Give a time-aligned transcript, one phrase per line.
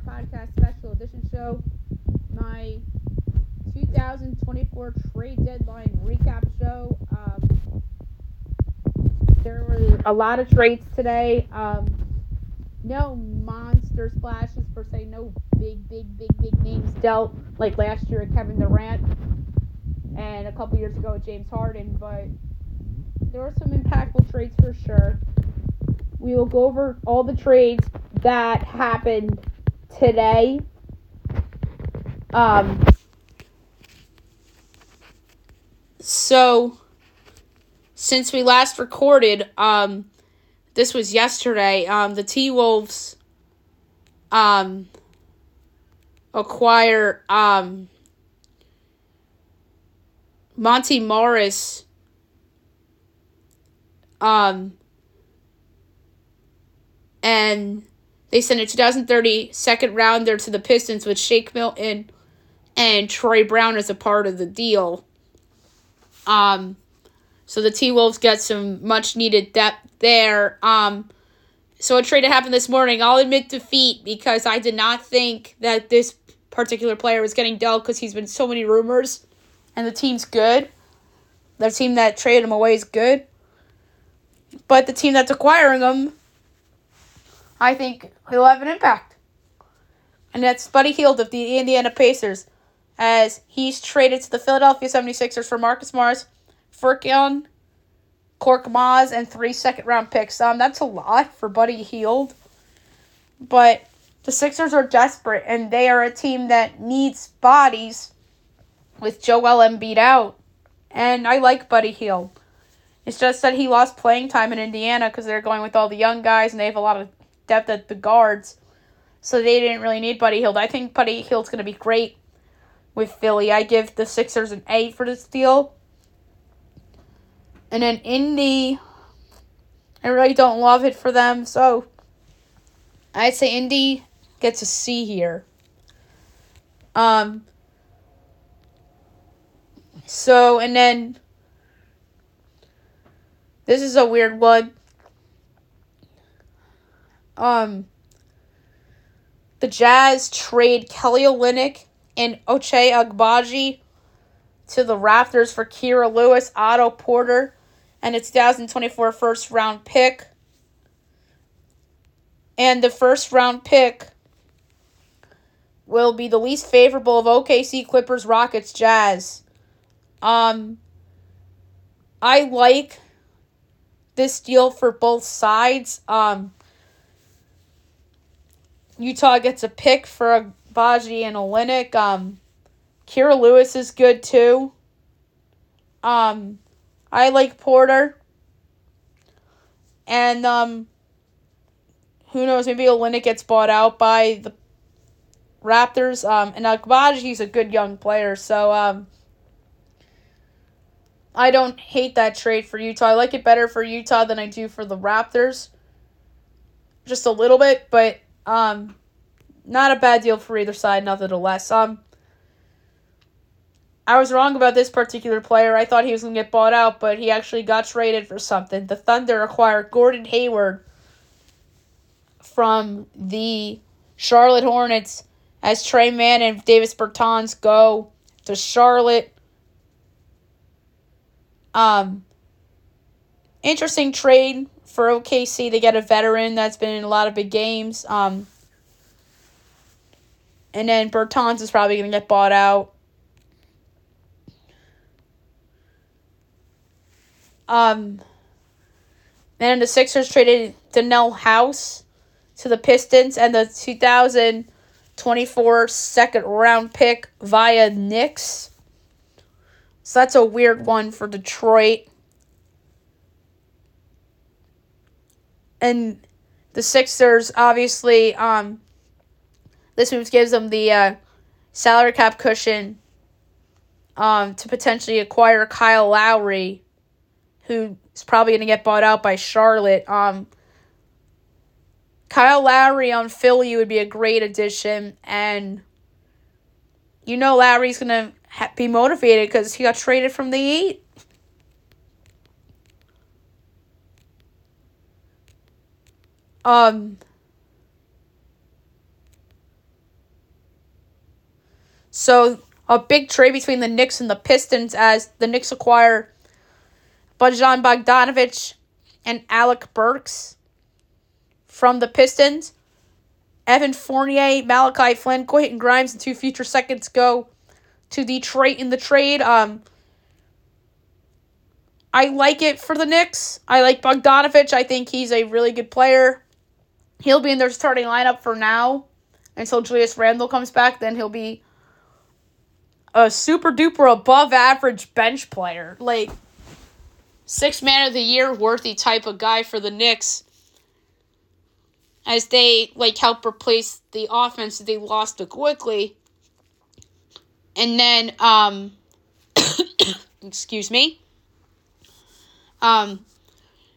[0.00, 1.62] Podcast Special Edition Show.
[2.32, 2.78] My
[3.74, 6.96] 2024 trade deadline recap show.
[7.10, 7.82] Um,
[9.42, 11.46] there were a lot of trades today.
[11.52, 11.86] Um,
[12.82, 15.04] no monster splashes per se.
[15.04, 19.04] No big, big, big, big names dealt like last year at Kevin Durant
[20.16, 21.96] and a couple years ago at James Harden.
[22.00, 22.24] But
[23.30, 25.20] there were some impactful trades for sure.
[26.18, 27.88] We will go over all the trades
[28.22, 29.38] that happened
[29.98, 30.60] today.
[32.32, 32.84] Um,
[36.00, 36.78] so,
[37.94, 40.06] since we last recorded, um,
[40.74, 43.16] this was yesterday, um, the T Wolves
[44.30, 44.88] um,
[46.32, 47.88] acquire um,
[50.56, 51.84] Monte Morris
[54.20, 54.72] um,
[57.22, 57.82] and
[58.32, 62.08] they sent a 2030 second rounder to the Pistons with Shake Milton
[62.76, 65.04] and Troy Brown as a part of the deal.
[66.26, 66.76] Um,
[67.44, 70.58] so the T Wolves get some much needed depth there.
[70.62, 71.10] Um,
[71.78, 73.02] so a trade that happened this morning.
[73.02, 76.14] I'll admit defeat because I did not think that this
[76.48, 79.26] particular player was getting dealt because he's been so many rumors,
[79.76, 80.70] and the team's good.
[81.58, 83.26] The team that traded him away is good,
[84.68, 86.14] but the team that's acquiring him
[87.62, 89.14] I think he'll have an impact.
[90.34, 92.48] And that's Buddy Hield of the Indiana Pacers
[92.98, 96.26] as he's traded to the Philadelphia 76ers for Marcus Morris,
[96.76, 97.44] Furkan,
[98.40, 100.40] Korkmaz, and three second round picks.
[100.40, 102.34] Um, that's a lot for Buddy Hield.
[103.40, 103.82] But
[104.24, 108.10] the Sixers are desperate and they are a team that needs bodies
[108.98, 110.36] with Joel Embiid out.
[110.90, 112.30] And I like Buddy Hield.
[113.06, 115.94] It's just that he lost playing time in Indiana because they're going with all the
[115.94, 117.08] young guys and they have a lot of
[117.46, 118.58] depth at the guards.
[119.20, 120.56] So they didn't really need Buddy Hield.
[120.56, 122.16] I think Buddy Hield's going to be great
[122.94, 123.52] with Philly.
[123.52, 125.74] I give the Sixers an A for this deal.
[127.70, 128.78] And then Indy,
[130.04, 131.44] I really don't love it for them.
[131.44, 131.86] So
[133.14, 134.04] I'd say Indy
[134.40, 135.44] gets a C here.
[136.94, 137.44] Um.
[140.04, 141.18] So and then
[143.64, 144.72] this is a weird one.
[147.42, 147.86] Um,
[149.58, 151.86] the Jazz trade Kelly Olynyk
[152.16, 153.80] and Ochai Agbaji
[154.68, 157.56] to the Raptors for Kira Lewis, Otto Porter,
[158.00, 160.24] and a 2024 first round pick.
[162.56, 164.06] And the first round pick
[165.84, 169.42] will be the least favorable of OKC, Clippers, Rockets, Jazz.
[170.22, 170.78] Um,
[172.22, 173.00] I like
[174.14, 176.02] this deal for both sides.
[176.06, 176.52] Um,
[178.98, 181.94] Utah gets a pick for a Baji and Olynyk.
[181.94, 182.38] Um,
[183.06, 184.72] Kira Lewis is good too.
[186.02, 186.58] Um,
[187.10, 188.18] I like Porter.
[190.06, 190.86] And um,
[192.28, 192.66] who knows?
[192.66, 194.52] Maybe Olynyk gets bought out by the
[195.62, 196.28] Raptors.
[196.28, 199.06] Um, and Agbaji's a good young player, so um,
[201.34, 203.06] I don't hate that trade for Utah.
[203.06, 205.68] I like it better for Utah than I do for the Raptors.
[207.06, 208.94] Just a little bit, but um,
[209.64, 211.70] not a bad deal for either side, nevertheless.
[211.70, 212.00] Um,
[214.06, 215.76] I was wrong about this particular player.
[215.76, 218.38] I thought he was going to get bought out, but he actually got traded for
[218.38, 218.86] something.
[218.86, 220.84] The Thunder acquired Gordon Hayward
[222.40, 223.78] from the
[224.16, 225.24] Charlotte Hornets
[225.62, 228.10] as Tre Mann and Davis Bertans go
[228.44, 229.32] to Charlotte.
[231.74, 232.24] Um,
[233.62, 235.70] interesting trade for OKC.
[235.70, 238.04] They get a veteran that's been in a lot of big games.
[238.08, 238.46] Um,
[240.74, 242.92] and then Bertans is probably going to get bought out.
[247.68, 248.20] Um,
[249.58, 252.04] then the Sixers traded Danuel House
[252.56, 258.70] to the Pistons and the 2024 second round pick via Knicks.
[260.02, 262.00] So that's a weird one for Detroit.
[265.82, 266.26] And
[266.72, 268.80] the Sixers obviously um
[269.94, 271.14] this move gives them the uh,
[271.72, 272.98] salary cap cushion
[274.16, 276.82] um, to potentially acquire Kyle Lowry,
[277.64, 280.08] who is probably going to get bought out by Charlotte.
[280.08, 280.46] Um,
[282.28, 285.82] Kyle Lowry on Philly would be a great addition, and
[287.26, 291.04] you know Lowry's going to ha- be motivated because he got traded from the Heat.
[296.64, 297.18] Um,
[302.12, 302.60] So
[302.90, 306.30] a big trade between the Knicks and the Pistons as the Knicks acquire
[307.40, 308.74] Bojan Bogdanovic
[309.24, 310.56] and Alec Burks
[311.66, 312.74] from the Pistons.
[313.66, 317.48] Evan Fournier, Malachi Flynn, Quentin Grimes, and two future seconds go
[318.10, 319.40] to Detroit in the trade.
[319.40, 319.82] Um,
[322.12, 323.60] I like it for the Knicks.
[323.66, 324.74] I like Bogdanovic.
[324.74, 326.42] I think he's a really good player.
[327.22, 329.04] He'll be in their starting lineup for now
[329.56, 330.98] until Julius Randle comes back.
[330.98, 331.62] Then he'll be
[333.14, 335.96] a super duper above average bench player.
[336.00, 336.30] Like,
[337.46, 340.42] six man of the year worthy type of guy for the Knicks.
[342.26, 346.16] As they like help replace the offense that they lost to quickly.
[347.76, 348.92] And then um
[350.42, 351.20] excuse me.
[352.80, 353.24] Um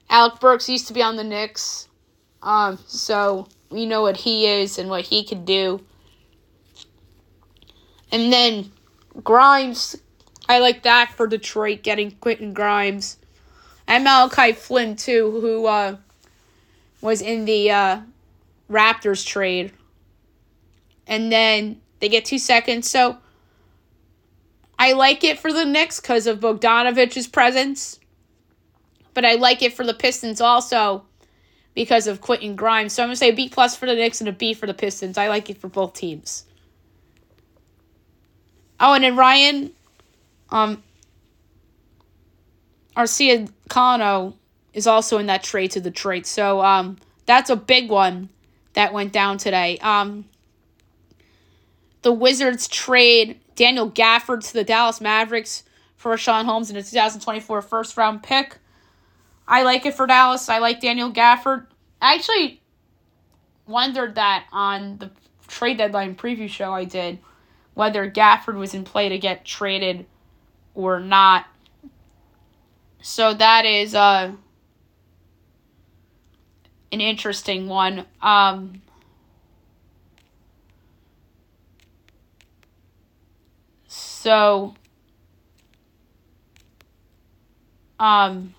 [0.09, 1.87] Alec Burks used to be on the Knicks.
[2.45, 5.81] Um so we know what he is and what he can do.
[8.11, 8.71] And then
[9.23, 9.97] Grimes,
[10.47, 13.17] I like that for Detroit getting Quentin Grimes.
[13.87, 15.97] And Malachi Flynn too, who uh,
[17.01, 18.01] was in the uh,
[18.69, 19.73] Raptors trade.
[21.07, 22.89] And then they get two seconds.
[22.89, 23.17] So
[24.79, 27.99] I like it for the Knicks because of Bogdanovic's presence.
[29.13, 31.05] But I like it for the Pistons also
[31.75, 32.93] because of Quentin Grimes.
[32.93, 34.73] So I'm gonna say a B plus for the Knicks and a B for the
[34.73, 35.17] Pistons.
[35.17, 36.45] I like it for both teams.
[38.79, 39.71] Oh, and then Ryan,
[40.49, 40.83] um,
[42.97, 44.35] Arcia Kano
[44.73, 46.25] is also in that trade to Detroit.
[46.25, 48.29] So um, that's a big one
[48.73, 49.77] that went down today.
[49.79, 50.25] Um,
[52.01, 55.63] the Wizards trade Daniel Gafford to the Dallas Mavericks
[55.95, 58.57] for Sean Holmes in a 2024 first round pick.
[59.47, 60.49] I like it for Dallas.
[60.49, 61.67] I like Daniel Gafford.
[62.01, 62.61] I actually
[63.67, 65.11] wondered that on the
[65.47, 67.19] trade deadline preview show I did
[67.75, 70.05] whether Gafford was in play to get traded
[70.73, 71.45] or not.
[73.01, 74.31] So that is uh,
[76.91, 78.05] an interesting one.
[78.21, 78.81] Um,
[83.87, 84.73] so
[87.99, 88.55] um,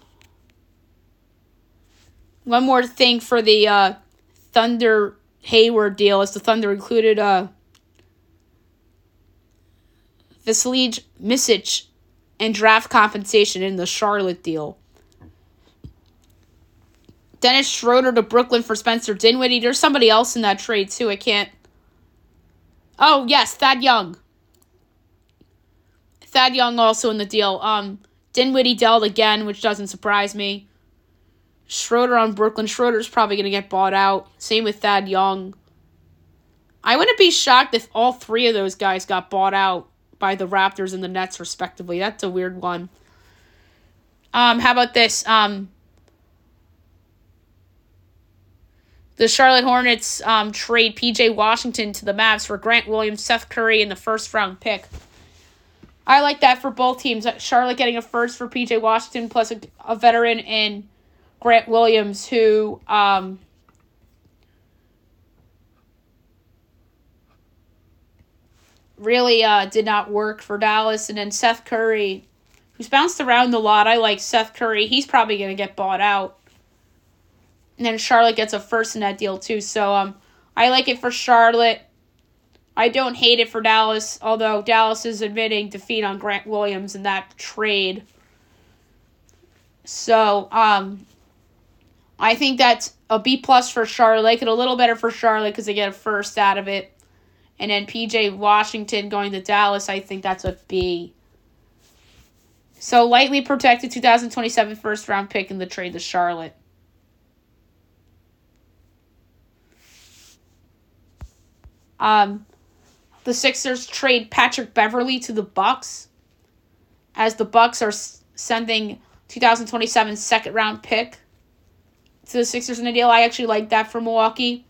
[2.47, 3.95] one more thing for the uh,
[4.53, 7.49] Thunder Hayward deal is the Thunder included uh,
[10.47, 11.87] Vasilij Micic
[12.39, 14.79] and draft compensation in the Charlotte deal.
[17.41, 19.61] Dennis Schroeder to Brooklyn for Spencer Dinwiddie.
[19.61, 21.11] There's somebody else in that trade too.
[21.11, 21.51] I can't.
[22.99, 24.17] Oh yes, Thad Young.
[26.21, 27.59] Thad Young also in the deal.
[27.61, 27.99] Um,
[28.33, 30.69] Dinwiddie dealt again, which doesn't surprise me.
[31.67, 32.67] Schroeder on Brooklyn.
[32.67, 34.29] Schroeder's probably gonna get bought out.
[34.39, 35.55] Same with Thad Young.
[36.83, 40.47] I wouldn't be shocked if all three of those guys got bought out by the
[40.47, 41.99] Raptors and the Nets, respectively.
[41.99, 42.89] That's a weird one.
[44.33, 45.27] Um, how about this?
[45.27, 45.71] Um,
[49.17, 53.83] the Charlotte Hornets um, trade PJ Washington to the Mavs for Grant Williams, Seth Curry,
[53.83, 54.87] and the first round pick.
[56.07, 57.27] I like that for both teams.
[57.39, 60.89] Charlotte getting a first for PJ Washington plus a, a veteran in
[61.41, 63.39] Grant Williams, who um,
[68.99, 71.09] really uh, did not work for Dallas.
[71.09, 72.25] And then Seth Curry,
[72.75, 73.87] who's bounced around a lot.
[73.87, 74.87] I like Seth Curry.
[74.87, 76.39] He's probably going to get bought out.
[77.77, 79.61] And then Charlotte gets a first in that deal, too.
[79.61, 80.15] So um,
[80.57, 81.83] I like it for Charlotte.
[82.79, 87.05] I don't hate it for Dallas, although Dallas is admitting defeat on Grant Williams in
[87.05, 88.03] that trade.
[89.85, 91.07] So, um,
[92.19, 94.43] I think that's a B plus for Charlotte.
[94.43, 96.93] It a little better for Charlotte because they get a first out of it.
[97.59, 101.13] And then PJ Washington going to Dallas, I think that's a B.
[102.79, 106.55] So lightly protected 2027 first round pick in the trade to Charlotte.
[111.99, 112.45] Um,
[113.25, 116.09] the Sixers trade Patrick Beverley to the Bucks,
[117.15, 117.93] as the Bucks are
[118.35, 121.19] sending 2027 second round pick
[122.27, 123.09] to the Sixers in a deal.
[123.09, 124.65] I actually like that for Milwaukee.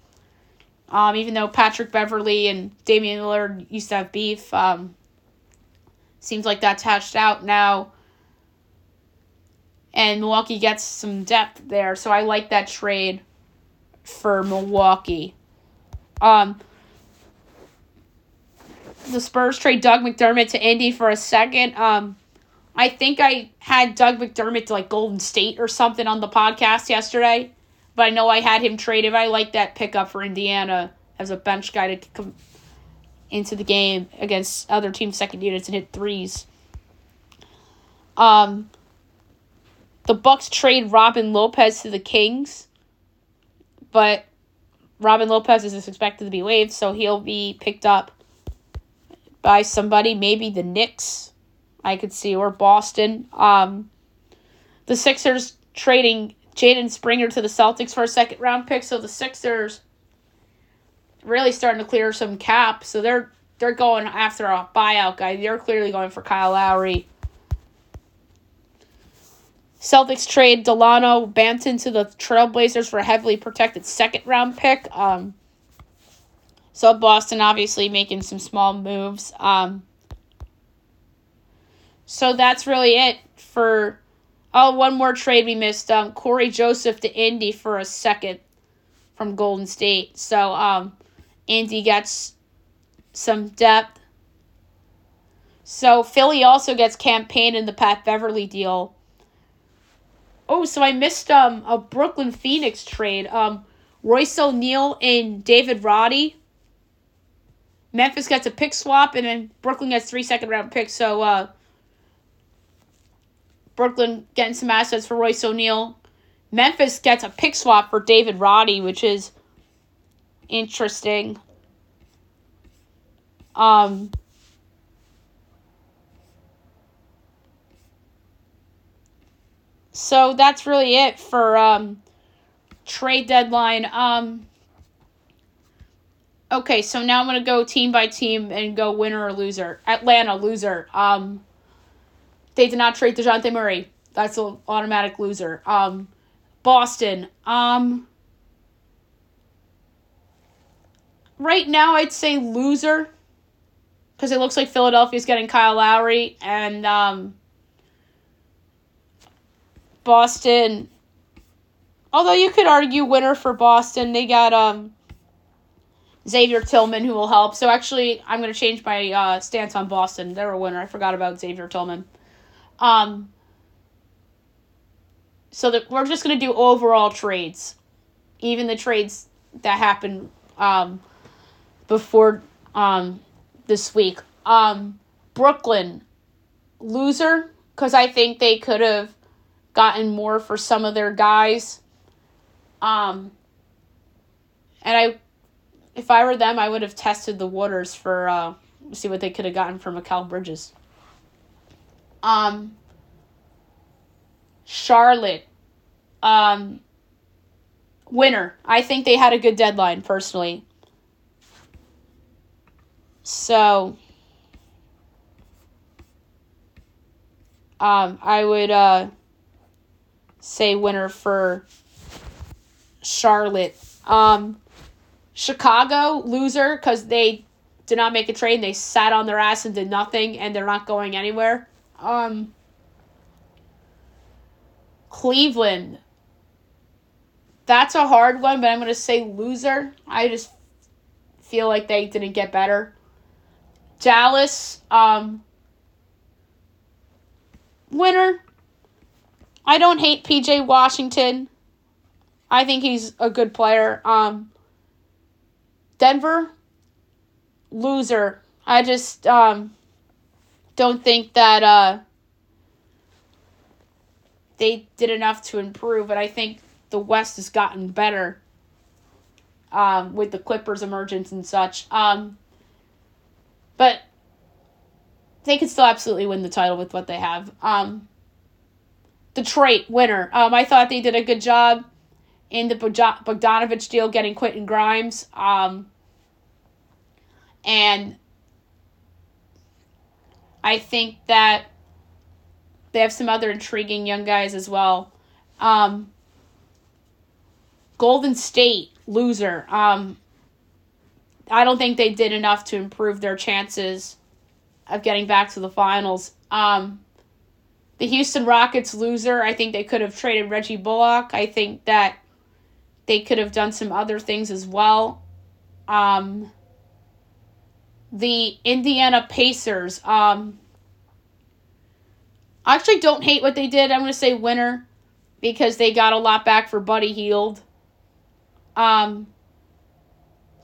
[0.88, 4.94] Um, even though Patrick Beverley and Damian Lillard used to have beef, um,
[6.20, 7.92] seems like that's hatched out now.
[9.92, 13.22] And Milwaukee gets some depth there, so I like that trade
[14.04, 15.34] for Milwaukee.
[16.20, 16.60] Um,
[19.10, 21.74] the Spurs trade Doug McDermott to Indy for a second.
[21.76, 22.16] Um,
[22.76, 26.88] I think I had Doug McDermott to like Golden State or something on the podcast
[26.88, 27.52] yesterday
[27.96, 29.14] but I know I had him traded.
[29.14, 32.34] I like that pickup for Indiana as a bench guy to come
[33.30, 36.46] into the game against other team second units and hit threes.
[38.16, 38.70] Um,
[40.04, 42.68] the Bucks trade Robin Lopez to the Kings,
[43.90, 44.26] but
[45.00, 48.10] Robin Lopez is expected to be waived, so he'll be picked up
[49.40, 51.32] by somebody, maybe the Knicks,
[51.86, 53.28] I could see, or Boston.
[53.32, 53.90] Um,
[54.86, 59.08] the Sixers trading Jaden Springer to the Celtics for a second round pick, so the
[59.08, 59.82] Sixers
[61.22, 65.36] really starting to clear some cap, so they're they're going after a buyout guy.
[65.36, 67.06] They're clearly going for Kyle Lowry.
[69.80, 74.88] Celtics trade Delano Banton to the Trailblazers for a heavily protected second round pick.
[74.90, 75.34] Um,
[76.72, 79.32] so Boston obviously making some small moves.
[79.38, 79.84] Um,
[82.06, 83.98] so that's really it for.
[84.54, 85.90] Oh, one more trade we missed.
[85.90, 88.40] Um, Cory Joseph to Indy for a second
[89.14, 90.16] from Golden State.
[90.16, 90.96] So um,
[91.46, 92.32] Indy gets
[93.12, 94.00] some depth.
[95.64, 98.94] So Philly also gets Cam Payne in the Pat Beverley deal.
[100.48, 103.26] Oh, so I missed um a Brooklyn Phoenix trade.
[103.26, 103.64] Um,
[104.02, 106.36] Royce O'Neale and David Roddy.
[107.92, 110.92] Memphis gets a pick swap, and then Brooklyn gets three second round picks.
[110.92, 111.48] So uh,
[113.76, 115.98] Brooklyn getting some assets for Royce O'Neale.
[116.50, 119.32] Memphis gets a pick swap for David Roddy, which is
[120.48, 121.38] interesting.
[123.54, 124.10] Um,
[129.92, 132.02] so that's really it for um,
[132.84, 133.86] trade deadline.
[133.90, 134.46] Um,
[136.52, 139.80] okay, so now I'm gonna go team by team and go winner or loser.
[139.86, 140.88] Atlanta loser.
[140.94, 141.44] Um,
[142.56, 143.88] they did not trade Dejounte Murray.
[144.14, 145.62] That's an automatic loser.
[145.66, 146.08] Um,
[146.62, 147.28] Boston.
[147.44, 148.08] Um,
[151.38, 153.08] right now, I'd say loser
[154.16, 157.34] because it looks like Philadelphia's getting Kyle Lowry and um,
[160.02, 160.88] Boston.
[162.12, 164.94] Although you could argue winner for Boston, they got um,
[166.26, 167.54] Xavier Tillman who will help.
[167.54, 170.32] So actually, I'm going to change my uh, stance on Boston.
[170.32, 170.80] They're a winner.
[170.80, 172.06] I forgot about Xavier Tillman.
[172.78, 173.32] Um,
[175.50, 177.76] so that we're just going to do overall trades,
[178.40, 179.28] even the trades
[179.62, 181.00] that happened um,
[181.88, 182.42] before
[182.74, 183.20] um,
[183.66, 184.20] this week.
[184.44, 184.98] Um,
[185.34, 186.02] Brooklyn
[186.78, 189.14] loser because I think they could have
[189.72, 191.80] gotten more for some of their guys.
[192.80, 193.30] Um,
[194.82, 195.18] and I,
[195.94, 198.54] if I were them, I would have tested the waters for uh,
[198.92, 200.72] see what they could have gotten for Mikal Bridges.
[202.26, 202.76] Um,
[204.64, 205.46] Charlotte,
[206.24, 206.80] um,
[208.10, 208.56] winner.
[208.64, 210.64] I think they had a good deadline personally.
[213.22, 213.96] So,
[217.78, 219.06] um, I would uh,
[220.40, 221.64] say winner for
[223.04, 223.78] Charlotte.
[224.04, 224.60] Um,
[225.32, 227.44] Chicago loser because they
[227.86, 228.64] did not make a trade.
[228.64, 231.68] They sat on their ass and did nothing, and they're not going anywhere.
[231.98, 232.54] Um,
[235.10, 235.98] Cleveland.
[237.66, 239.92] That's a hard one, but I'm going to say loser.
[240.06, 240.50] I just
[241.42, 242.94] feel like they didn't get better.
[244.00, 245.42] Dallas, um,
[247.90, 248.42] winner.
[249.64, 251.48] I don't hate PJ Washington.
[252.50, 254.00] I think he's a good player.
[254.04, 254.52] Um,
[255.98, 256.50] Denver,
[257.70, 258.42] loser.
[258.66, 259.75] I just um,
[260.76, 261.98] don't think that uh,
[264.58, 268.40] they did enough to improve, but I think the West has gotten better
[269.72, 271.86] um, with the Clippers' emergence and such.
[271.90, 272.38] Um,
[273.76, 274.02] but
[275.44, 277.50] they could still absolutely win the title with what they have.
[277.62, 278.08] Um,
[279.34, 280.30] Detroit winner.
[280.32, 281.84] Um, I thought they did a good job
[282.50, 285.26] in the Bogdanovic deal, getting Quentin Grimes.
[285.34, 285.90] Um,
[287.64, 288.16] and
[290.66, 291.66] I think that
[292.90, 295.12] they have some other intriguing young guys as well.
[295.60, 296.10] Um,
[297.98, 299.64] Golden State loser.
[299.68, 300.16] Um,
[301.48, 304.16] I don't think they did enough to improve their chances
[304.88, 306.32] of getting back to the finals.
[306.50, 306.98] Um,
[307.98, 309.44] the Houston Rockets loser.
[309.44, 311.30] I think they could have traded Reggie Bullock.
[311.32, 312.16] I think that
[313.06, 315.22] they could have done some other things as well.
[315.86, 316.50] Um,
[318.12, 320.00] the Indiana Pacers.
[320.04, 320.58] Um,
[322.64, 323.90] I actually don't hate what they did.
[323.90, 324.86] I'm going to say winner
[325.40, 327.60] because they got a lot back for Buddy Hield.
[328.74, 329.26] Um,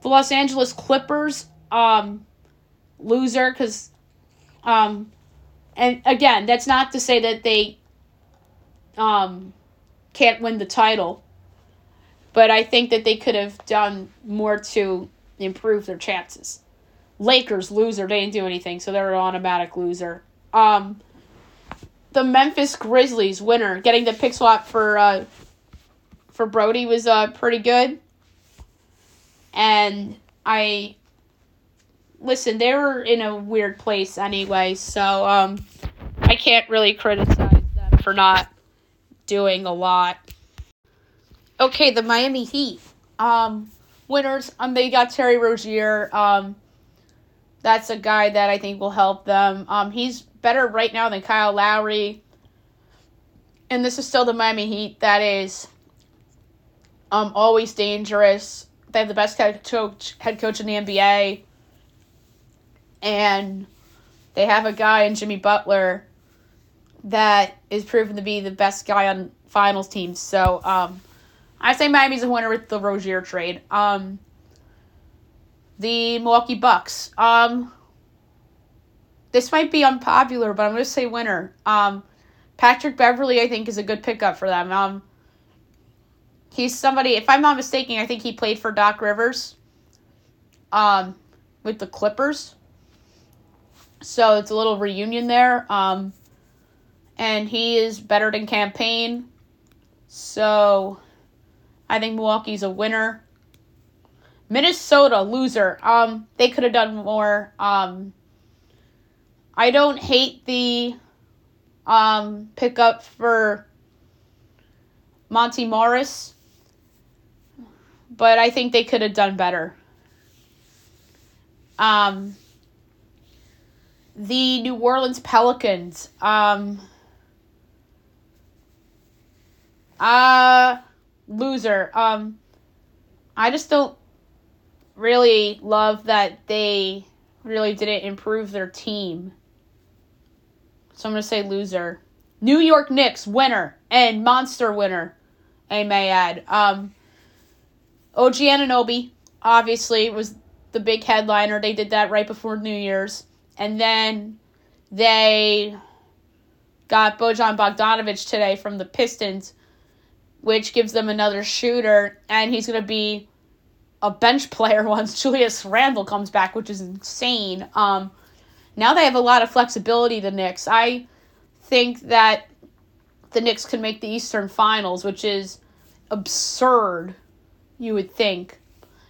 [0.03, 1.47] the Los Angeles Clippers.
[1.71, 2.27] Um,
[3.03, 3.91] loser because,
[4.65, 5.11] um,
[5.77, 7.79] and again, that's not to say that they
[8.97, 9.53] um,
[10.13, 11.23] can't win the title,
[12.33, 15.09] but I think that they could have done more to
[15.39, 16.61] improve their chances.
[17.23, 20.23] Lakers loser, they didn't do anything, so they're an automatic loser.
[20.53, 21.01] Um,
[22.13, 25.25] the Memphis Grizzlies winner, getting the pick swap for uh,
[26.33, 28.01] for Brodie was uh, pretty good.
[29.55, 30.97] And I
[32.21, 35.65] listen, they were in a weird place anyway, so um,
[36.23, 38.53] I can't really criticize them for not
[39.27, 40.19] doing a lot.
[41.61, 42.81] Okay, the Miami Heat.
[43.21, 43.71] Um,
[44.09, 46.11] winners, um, they got Terry Rozier.
[46.13, 46.57] Um,
[47.63, 49.65] that's a guy that I think will help them.
[49.69, 52.23] Um, he's better right now than Kyle Lowry.
[53.71, 55.69] And this is still the Miami Heat that is
[57.11, 58.67] um, always dangerous.
[58.91, 61.43] They have the best head coach, head coach in the NBA.
[63.01, 63.67] And
[64.35, 66.05] they have a guy in Jimmy Butler
[67.05, 70.19] that is proven to be the best guy on finals teams.
[70.19, 71.01] So um,
[71.61, 73.63] I say Miami's a winner with the Rozier trade.
[73.71, 74.19] Um,
[75.83, 77.11] the Milwaukee Bucks.
[77.19, 77.73] Um,
[79.33, 81.55] this might be unpopular, but I'm going to say winner.
[81.67, 82.03] Um,
[82.57, 84.71] Patrick Beverley, I think, is a good pickup for them.
[84.73, 85.03] Um,
[86.53, 89.57] he's somebody, if I'm not mistaken, I think he played for Doc Rivers
[90.71, 91.17] um,
[91.63, 92.55] with the Clippers.
[94.01, 95.67] So it's a little reunion there.
[95.71, 96.13] Um,
[97.19, 99.29] and he is better than Cam Payne.
[100.09, 101.01] So
[101.89, 103.22] I think Milwaukee's a winner.
[104.53, 105.79] Minnesota loser.
[105.83, 107.55] Um, they could have done more.
[107.59, 108.13] Um,
[109.55, 110.95] I don't hate the
[111.87, 113.67] um pickup for
[115.31, 116.35] Monte Morris,
[118.11, 119.75] but I think they could have done better.
[121.79, 122.37] Um,
[124.15, 126.11] the New Orleans Pelicans.
[126.21, 126.79] Um,
[129.99, 130.77] uh,
[131.27, 131.91] loser.
[131.95, 132.39] Um,
[133.35, 133.97] I just don't
[135.03, 137.05] really love that they
[137.43, 139.33] really didn't improve their team.
[140.95, 142.01] So I'm going to say loser.
[142.41, 145.17] New York Knicks winner and monster winner,
[145.71, 146.45] I may add.
[146.47, 146.95] Um,
[148.15, 149.11] OG Anunoby,
[149.43, 150.35] obviously, was
[150.71, 151.61] the big headliner.
[151.61, 153.25] They did that right before New Year's.
[153.59, 154.39] And then
[154.91, 155.77] they
[156.89, 159.55] got Bojan Bogdanovic today from the Pistons,
[160.43, 162.21] which gives them another shooter.
[162.29, 163.29] And he's going to be
[164.03, 167.69] a bench player once Julius Randle comes back, which is insane.
[167.75, 168.11] Um,
[168.77, 170.67] now they have a lot of flexibility, the Knicks.
[170.69, 171.07] I
[171.63, 172.49] think that
[173.31, 175.59] the Knicks could make the Eastern Finals, which is
[176.11, 177.15] absurd,
[177.79, 178.59] you would think.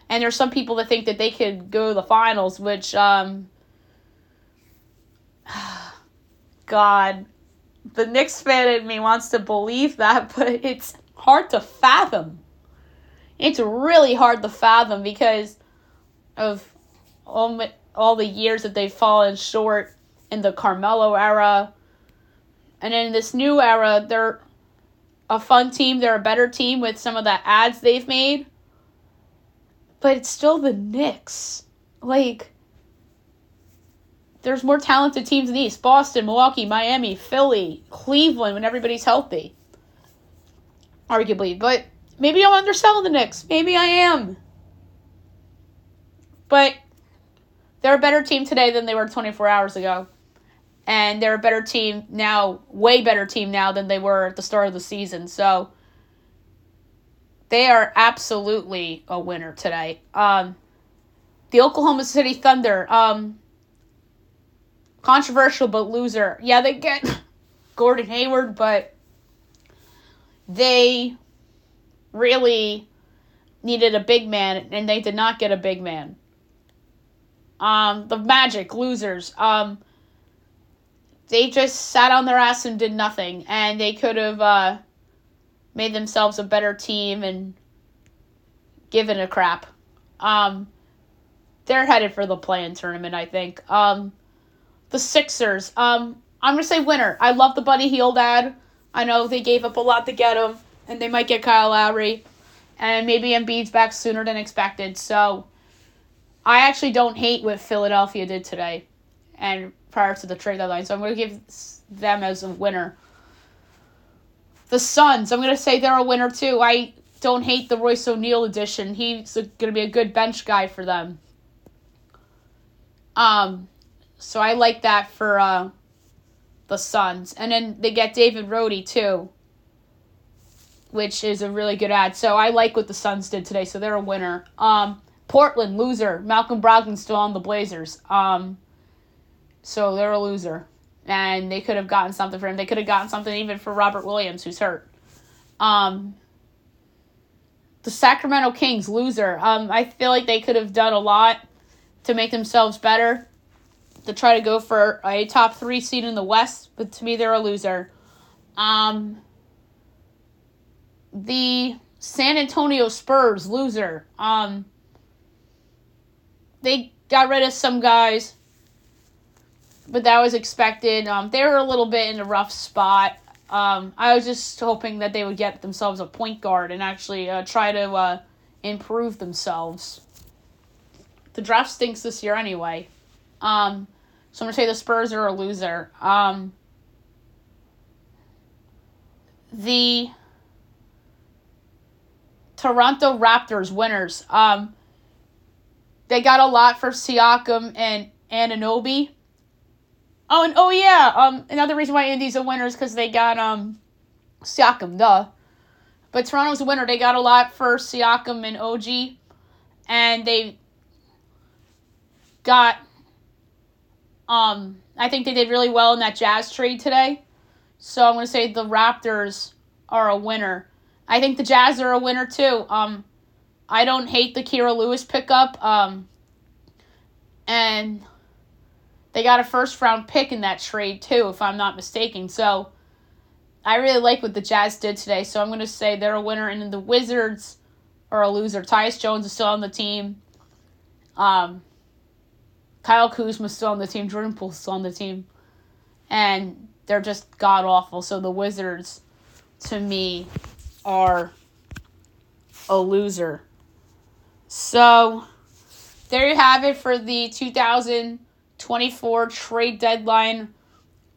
[0.08, 3.48] And there's some people that think that they could go to the finals, which, um,
[6.66, 7.24] God,
[7.94, 12.38] the Knicks fan in me wants to believe that, but it's hard to fathom.
[13.42, 15.56] It's really hard to fathom because
[16.36, 16.64] of
[17.26, 17.60] all
[17.92, 19.96] all the years that they've fallen short
[20.30, 21.74] in the Carmelo era.
[22.80, 24.40] And in this new era, they're
[25.28, 25.98] a fun team.
[25.98, 28.46] They're a better team with some of the adds they've made.
[29.98, 31.64] But it's still the Knicks.
[32.00, 32.52] Like,
[34.42, 39.56] there's more talented teams in the East Boston, Milwaukee, Miami, Philly, Cleveland when everybody's healthy.
[41.10, 41.58] Arguably.
[41.58, 41.86] But
[42.22, 43.44] maybe I'm underselling the Knicks.
[43.50, 44.36] Maybe I am.
[46.48, 46.76] But
[47.80, 50.06] they're a better team today than they were 24 hours ago.
[50.86, 54.42] And they're a better team now, way better team now than they were at the
[54.42, 55.26] start of the season.
[55.26, 55.70] So
[57.48, 60.00] they are absolutely a winner today.
[60.14, 60.54] Um,
[61.50, 63.40] the Oklahoma City Thunder, um,
[65.02, 66.38] controversial but loser.
[66.40, 67.20] Yeah, they get
[67.76, 68.94] Gordon Hayward, but
[70.48, 71.16] they
[72.12, 72.88] really
[73.62, 76.16] needed a big man, and they did not get a big man.
[77.60, 79.34] Um, the Magic losers.
[79.38, 79.78] Um,
[81.28, 84.78] they just sat on their ass and did nothing, and they could have uh,
[85.74, 87.54] made themselves a better team and
[88.90, 89.66] given a crap.
[90.20, 90.68] Um,
[91.66, 93.62] they're headed for the play-in tournament, I think.
[93.70, 94.12] Um,
[94.90, 95.72] the Sixers.
[95.76, 97.16] Um, I'm gonna say winner.
[97.20, 98.54] I love the Buddy Hield add.
[98.92, 100.58] I know they gave up a lot to get him,
[100.92, 102.24] and they might get Kyle Lowry,
[102.78, 104.96] and maybe Embiid's back sooner than expected.
[104.96, 105.46] So
[106.46, 108.84] I actually don't hate what Philadelphia did today
[109.36, 110.86] and prior to the trade deadline.
[110.86, 111.40] So I'm going to give
[111.90, 112.96] them as a winner.
[114.68, 116.60] The Suns, I'm going to say they're a winner too.
[116.60, 118.94] I don't hate the Royce O'Neale edition.
[118.94, 121.18] He's going to be a good bench guy for them.
[123.16, 123.68] Um,
[124.18, 125.70] So I like that for uh,
[126.68, 127.32] the Suns.
[127.34, 129.28] And then they get David Roddy too,
[130.92, 132.14] which is a really good add.
[132.14, 133.64] So I like what the Suns did today.
[133.64, 134.44] So they're a winner.
[134.58, 136.20] Um, Portland loser.
[136.20, 138.00] Malcolm Brogdon still on the Blazers.
[138.08, 138.58] Um,
[139.62, 140.66] so they're a loser,
[141.06, 142.56] and they could have gotten something for him.
[142.56, 144.88] They could have gotten something even for Robert Williams, who's hurt.
[145.58, 146.14] Um,
[147.82, 149.38] the Sacramento Kings loser.
[149.40, 151.38] Um, I feel like they could have done a lot
[152.04, 153.28] to make themselves better,
[154.04, 156.70] to try to go for a top three seed in the West.
[156.76, 157.90] But to me, they're a loser.
[158.56, 159.22] Um,
[161.12, 164.06] the San Antonio Spurs loser.
[164.18, 164.64] Um,
[166.62, 168.34] they got rid of some guys,
[169.88, 171.06] but that was expected.
[171.06, 173.18] Um, they were a little bit in a rough spot.
[173.50, 177.28] Um, I was just hoping that they would get themselves a point guard and actually
[177.28, 178.20] uh, try to uh,
[178.62, 180.00] improve themselves.
[181.34, 182.88] The draft stinks this year anyway.
[183.40, 183.86] Um,
[184.32, 185.90] so I'm going to say the Spurs are a loser.
[186.00, 186.54] Um,
[189.52, 190.08] the
[192.62, 194.24] Toronto Raptors winners.
[194.30, 194.72] Um,
[196.06, 199.10] they got a lot for Siakam and Anunoby.
[200.30, 203.36] Oh, and oh yeah, um, another reason why Indy's a winner is because they got
[203.36, 203.80] um,
[204.44, 205.26] Siakam, duh.
[206.12, 206.86] But Toronto's a winner.
[206.86, 209.16] They got a lot for Siakam and OG,
[209.88, 210.56] and they
[212.44, 212.76] got.
[214.28, 217.24] Um, I think they did really well in that Jazz trade today.
[217.78, 219.52] So I'm going to say the Raptors
[219.88, 220.68] are a winner.
[221.08, 222.66] I think the Jazz are a winner too.
[222.68, 223.04] Um,
[223.68, 225.62] I don't hate the Kira Lewis pickup.
[225.62, 226.08] Um,
[227.46, 228.02] and
[229.12, 232.28] they got a first round pick in that trade too, if I'm not mistaken.
[232.28, 232.70] So
[233.64, 235.24] I really like what the Jazz did today.
[235.24, 237.58] So I'm going to say they're a winner, and the Wizards
[238.10, 238.62] are a loser.
[238.62, 240.20] Tyus Jones is still on the team.
[241.16, 241.62] Um,
[242.82, 244.08] Kyle Kuzma's still on the team.
[244.08, 245.26] Jordan Poole's still on the team,
[246.10, 248.02] and they're just god awful.
[248.02, 249.02] So the Wizards,
[249.66, 250.26] to me,
[250.84, 251.32] are
[252.68, 253.42] a loser.
[254.48, 255.24] So
[256.08, 260.52] there you have it for the 2024 trade deadline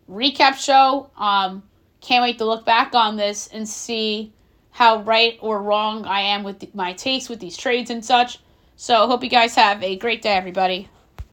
[0.09, 1.09] recap show.
[1.17, 1.63] Um,
[2.01, 4.31] can't wait to look back on this and see
[4.71, 8.39] how right or wrong I am with my taste with these trades and such.
[8.77, 10.89] So, hope you guys have a great day, everybody.